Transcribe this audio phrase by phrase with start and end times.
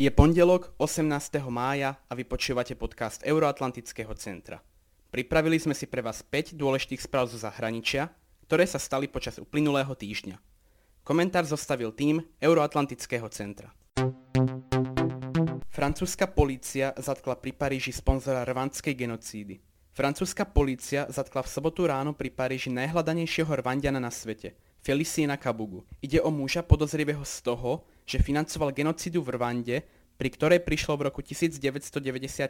[0.00, 1.44] Je pondelok 18.
[1.52, 4.56] mája a vy počúvate podcast Euroatlantického centra.
[5.12, 8.08] Pripravili sme si pre vás 5 dôležitých správ zo zahraničia,
[8.48, 10.40] ktoré sa stali počas uplynulého týždňa.
[11.04, 13.76] Komentár zostavil tým Euroatlantického centra.
[15.68, 19.60] Francúzska polícia zatkla pri Paríži sponzora rwandskej genocídy.
[19.92, 25.84] Francúzska polícia zatkla v sobotu ráno pri Paríži najhľadanejšieho rwandiana na svete, Feliciena Kabugu.
[26.00, 29.76] Ide o muža podozrivého z toho, že financoval genocidu v Rwande,
[30.16, 32.48] pri ktorej prišlo v roku 1994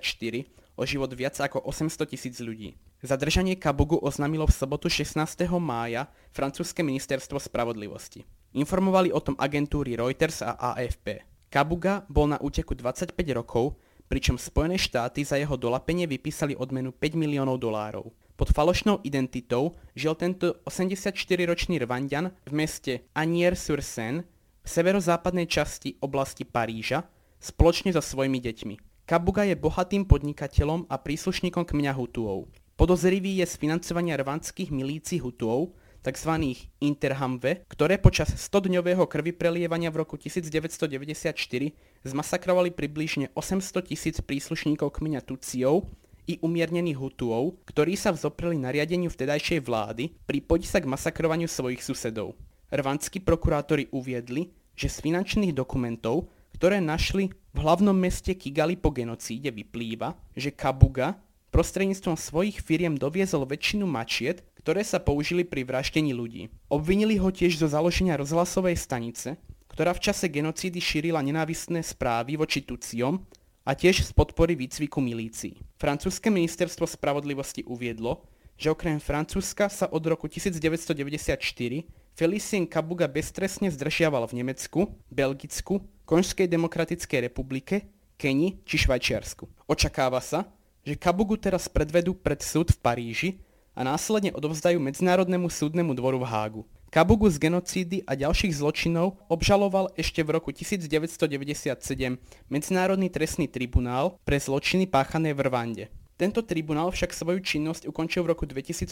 [0.79, 2.79] o život viac ako 800 tisíc ľudí.
[3.02, 5.19] Zadržanie Kabugu oznámilo v sobotu 16.
[5.59, 8.23] mája francúzske ministerstvo spravodlivosti.
[8.55, 11.27] Informovali o tom agentúry Reuters a AFP.
[11.51, 13.74] Kabuga bol na úteku 25 rokov,
[14.07, 18.07] pričom Spojené štáty za jeho dolapenie vypísali odmenu 5 miliónov dolárov.
[18.41, 24.25] Pod falošnou identitou žil tento 84-ročný Rwandian v meste Anier-sur-Seine
[24.65, 27.05] v severozápadnej časti oblasti Paríža
[27.37, 29.05] spoločne so svojimi deťmi.
[29.05, 32.49] Kabuga je bohatým podnikateľom a príslušníkom kmňa Hutuov.
[32.80, 36.33] Podozrivý je z financovania rwandských milícií Hutuov, tzv.
[36.80, 41.37] Interhamve, ktoré počas 100-dňového krvi prelievania v roku 1994
[42.09, 45.93] zmasakrovali približne 800 tisíc príslušníkov kmeňa Tuciov
[46.31, 52.39] i umiernených Hutuov, ktorí sa vzopreli nariadeniu vtedajšej vlády pripojiť sa k masakrovaniu svojich susedov.
[52.71, 59.51] Rwandskí prokurátori uviedli, že z finančných dokumentov, ktoré našli v hlavnom meste Kigali po genocíde
[59.51, 61.19] vyplýva, že Kabuga
[61.51, 66.47] prostredníctvom svojich firiem doviezol väčšinu mačiet, ktoré sa použili pri vraždení ľudí.
[66.71, 69.34] Obvinili ho tiež zo založenia rozhlasovej stanice,
[69.67, 73.27] ktorá v čase genocídy šírila nenávistné správy voči Tuciom
[73.71, 75.54] a tiež z podpory výcviku milícií.
[75.78, 78.27] Francúzske ministerstvo spravodlivosti uviedlo,
[78.59, 81.38] že okrem Francúzska sa od roku 1994
[82.19, 87.87] Felicien Kabuga beztrestne zdržiaval v Nemecku, Belgicku, Konžskej demokratickej republike,
[88.19, 89.47] Keni či Švajčiarsku.
[89.71, 90.50] Očakáva sa,
[90.83, 93.31] že Kabugu teraz predvedú pred súd v Paríži
[93.78, 96.62] a následne odovzdajú Medzinárodnému súdnemu dvoru v Hágu.
[96.91, 101.78] Kabugu z genocídy a ďalších zločinov obžaloval ešte v roku 1997
[102.51, 105.84] Medzinárodný trestný tribunál pre zločiny páchané v Rwande.
[106.19, 108.91] Tento tribunál však svoju činnosť ukončil v roku 2015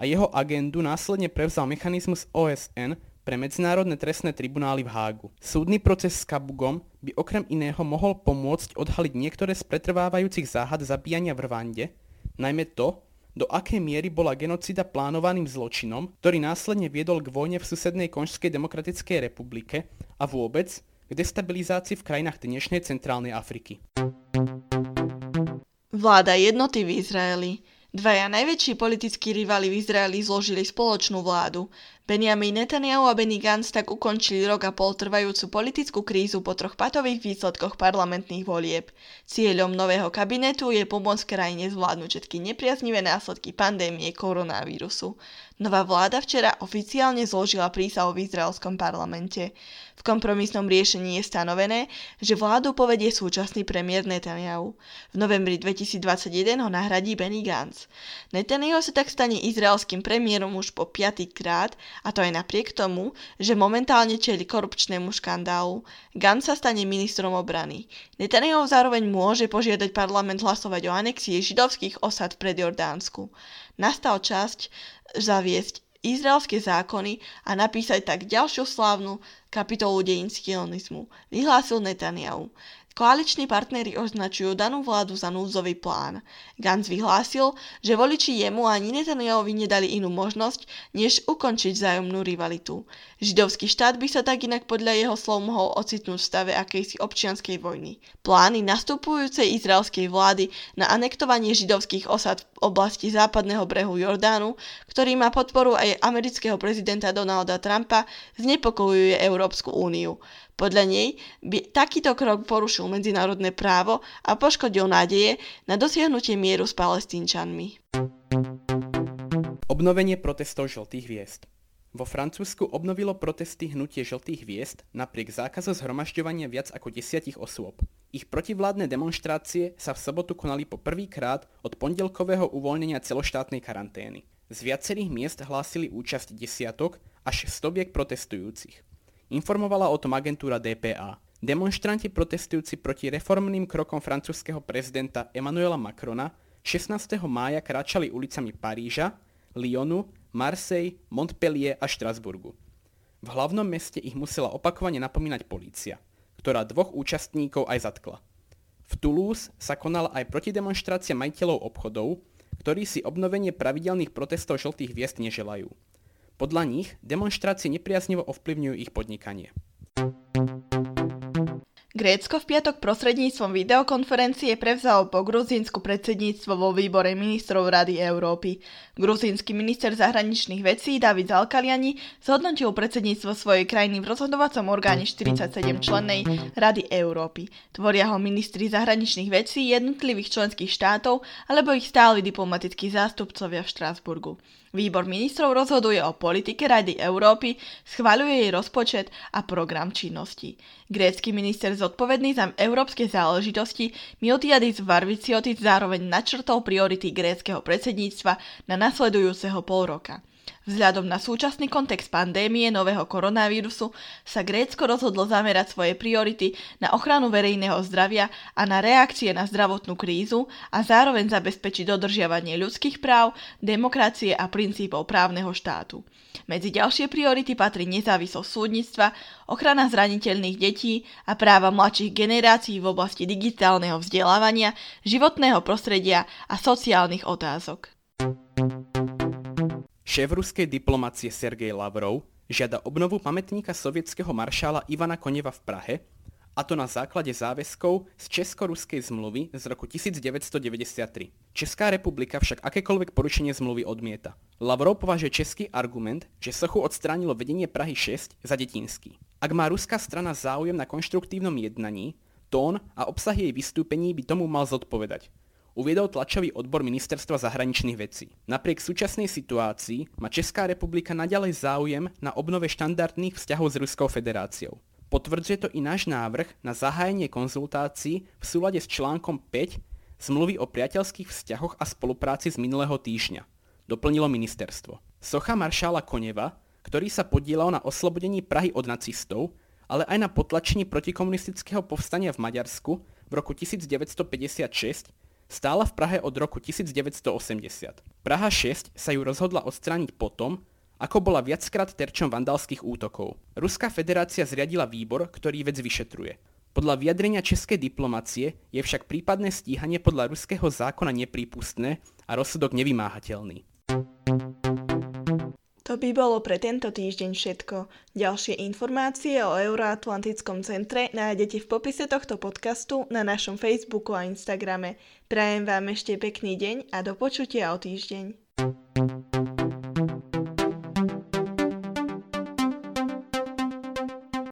[0.00, 5.28] a jeho agendu následne prevzal mechanizmus OSN pre medzinárodné trestné tribunály v Hágu.
[5.44, 11.36] Súdny proces s Kabugom by okrem iného mohol pomôcť odhaliť niektoré z pretrvávajúcich záhad zabíjania
[11.36, 11.84] v Rwande,
[12.40, 13.04] najmä to,
[13.34, 18.54] do akej miery bola genocida plánovaným zločinom, ktorý následne viedol k vojne v susednej Konžskej
[18.54, 19.90] demokratickej republike
[20.22, 23.82] a vôbec k destabilizácii v krajinách dnešnej centrálnej Afriky.
[25.90, 27.52] Vláda jednoty v Izraeli.
[27.94, 31.70] Dvaja najväčší politickí rivali v Izraeli zložili spoločnú vládu.
[32.04, 36.76] Benjamin Netanyahu a Benny Gantz tak ukončili rok a pol trvajúcu politickú krízu po troch
[36.76, 38.92] patových výsledkoch parlamentných volieb.
[39.24, 45.16] Cieľom nového kabinetu je pomôcť krajine zvládnuť všetky nepriaznivé následky pandémie koronavírusu.
[45.64, 49.56] Nová vláda včera oficiálne zložila prísahu v izraelskom parlamente.
[49.94, 51.86] V kompromisnom riešení je stanovené,
[52.18, 54.74] že vládu povedie súčasný premiér Netanyahu.
[55.14, 57.88] V novembri 2021 ho nahradí Benny Gantz.
[58.34, 63.14] Netanyahu sa tak stane izraelským premiérom už po piatý krát a to aj napriek tomu,
[63.38, 65.86] že momentálne čeli korupčnému škandálu.
[66.18, 67.86] Gantz sa stane ministrom obrany.
[68.18, 73.30] Netanyahu zároveň môže požiadať parlament hlasovať o anexii židovských osad v Jordánsku.
[73.78, 74.72] Nastal časť
[75.14, 77.18] zaviesť izraelské zákony
[77.48, 82.52] a napísať tak ďalšiu slávnu kapitolu dejín sionizmu, vyhlásil Netanyahu.
[82.94, 86.22] Koaliční partnery označujú danú vládu za núdzový plán.
[86.62, 87.50] Gantz vyhlásil,
[87.82, 90.62] že voliči jemu ani Netanyahovi nedali inú možnosť,
[90.94, 92.86] než ukončiť vzájomnú rivalitu.
[93.18, 97.58] Židovský štát by sa tak inak podľa jeho slov mohol ocitnúť v stave akejsi občianskej
[97.58, 97.98] vojny.
[98.22, 104.54] Plány nastupujúcej izraelskej vlády na anektovanie židovských osad v oblasti západného brehu Jordánu,
[104.86, 108.06] ktorý má podporu aj amerického prezidenta Donalda Trumpa,
[108.38, 110.22] znepokojuje Európsku úniu.
[110.54, 116.76] Podľa nej by takýto krok porušil medzinárodné právo a poškodil nádeje na dosiahnutie mieru s
[116.76, 117.80] palestínčanmi.
[119.68, 121.42] Obnovenie protestov žltých hviezd
[121.94, 127.86] vo Francúzsku obnovilo protesty hnutie žltých hviezd napriek zákazu zhromažďovania viac ako desiatich osôb.
[128.10, 134.26] Ich protivládne demonstrácie sa v sobotu konali po prvýkrát od pondelkového uvoľnenia celoštátnej karantény.
[134.50, 138.82] Z viacerých miest hlásili účasť desiatok až stoviek protestujúcich.
[139.30, 141.22] Informovala o tom agentúra DPA.
[141.44, 146.32] Demonstranti protestujúci proti reformným krokom francúzského prezidenta Emmanuela Macrona
[146.64, 147.20] 16.
[147.28, 149.12] mája kráčali ulicami Paríža,
[149.52, 152.56] Lyonu, Marseille, Montpellier a Štrasburgu.
[153.20, 156.00] V hlavnom meste ich musela opakovane napomínať polícia,
[156.40, 158.24] ktorá dvoch účastníkov aj zatkla.
[158.88, 162.24] V Toulouse sa konala aj protidemonstrácia majiteľov obchodov,
[162.64, 165.68] ktorí si obnovenie pravidelných protestov žltých hviezd neželajú.
[166.40, 169.52] Podľa nich demonstrácie nepriaznivo ovplyvňujú ich podnikanie.
[171.94, 178.58] Grécko v piatok prostredníctvom videokonferencie prevzalo po Gruzínsku predsedníctvo vo výbore ministrov Rady Európy.
[178.98, 186.26] Gruzínsky minister zahraničných vecí David Zalkaliani zhodnotil predsedníctvo svojej krajiny v rozhodovacom orgáne 47 člennej
[186.58, 187.46] Rady Európy.
[187.70, 194.34] Tvoria ho ministri zahraničných vecí jednotlivých členských štátov alebo ich stáli diplomatickí zástupcovia v Štrásburgu.
[194.74, 197.54] Výbor ministrov rozhoduje o politike Rady Európy,
[197.86, 200.58] schvaľuje jej rozpočet a program činnosti.
[200.90, 208.34] Grécky minister zodpovedný za európske záležitosti Miltiadis Varviciotis zároveň načrtol priority gréckého predsedníctva
[208.66, 210.18] na nasledujúceho pol roka.
[210.64, 213.92] Vzhľadom na súčasný kontext pandémie nového koronavírusu
[214.24, 219.92] sa Grécko rozhodlo zamerať svoje priority na ochranu verejného zdravia a na reakcie na zdravotnú
[219.92, 226.00] krízu a zároveň zabezpečiť dodržiavanie ľudských práv, demokracie a princípov právneho štátu.
[226.48, 229.12] Medzi ďalšie priority patrí nezávislosť súdnictva,
[229.48, 234.72] ochrana zraniteľných detí a práva mladších generácií v oblasti digitálneho vzdelávania,
[235.04, 237.92] životného prostredia a sociálnych otázok.
[240.14, 245.94] Šéf ruskej diplomacie Sergej Lavrov žiada obnovu pamätníka sovietského maršála Ivana Koneva v Prahe,
[246.54, 251.34] a to na základe záväzkov z Česko-ruskej zmluvy z roku 1993.
[251.50, 254.38] Česká republika však akékoľvek porušenie zmluvy odmieta.
[254.62, 259.18] Lavrov považuje český argument, že sochu odstránilo vedenie Prahy 6 za detinský.
[259.42, 262.14] Ak má ruská strana záujem na konštruktívnom jednaní,
[262.54, 265.26] tón a obsah jej vystúpení by tomu mal zodpovedať
[265.74, 268.30] uviedol tlačový odbor Ministerstva zahraničných vecí.
[268.46, 274.78] Napriek súčasnej situácii má Česká republika naďalej záujem na obnove štandardných vzťahov s Ruskou federáciou.
[275.10, 279.78] Potvrdzuje to i náš návrh na zahájenie konzultácií v súlade s článkom 5
[280.18, 283.44] zmluvy o priateľských vzťahoch a spolupráci z minulého týždňa,
[283.90, 284.98] doplnilo ministerstvo.
[285.20, 290.88] Socha maršála Koneva, ktorý sa podielal na oslobodení Prahy od nacistov, ale aj na potlačení
[290.88, 292.92] protikomunistického povstania v Maďarsku
[293.28, 295.12] v roku 1956,
[295.48, 298.00] Stála v Prahe od roku 1980.
[298.24, 300.64] Praha 6 sa ju rozhodla odstrániť potom,
[300.96, 303.36] ako bola viackrát terčom vandalských útokov.
[303.58, 306.40] Ruská federácia zriadila výbor, ktorý vec vyšetruje.
[306.74, 313.62] Podľa vyjadrenia českej diplomacie je však prípadné stíhanie podľa ruského zákona neprípustné a rozsudok nevymáhateľný.
[315.84, 317.92] To by bolo pre tento týždeň všetko.
[318.16, 324.96] Ďalšie informácie o Euroatlantickom centre nájdete v popise tohto podcastu na našom Facebooku a Instagrame.
[325.28, 329.33] Prajem vám ešte pekný deň a do počutia o týždeň.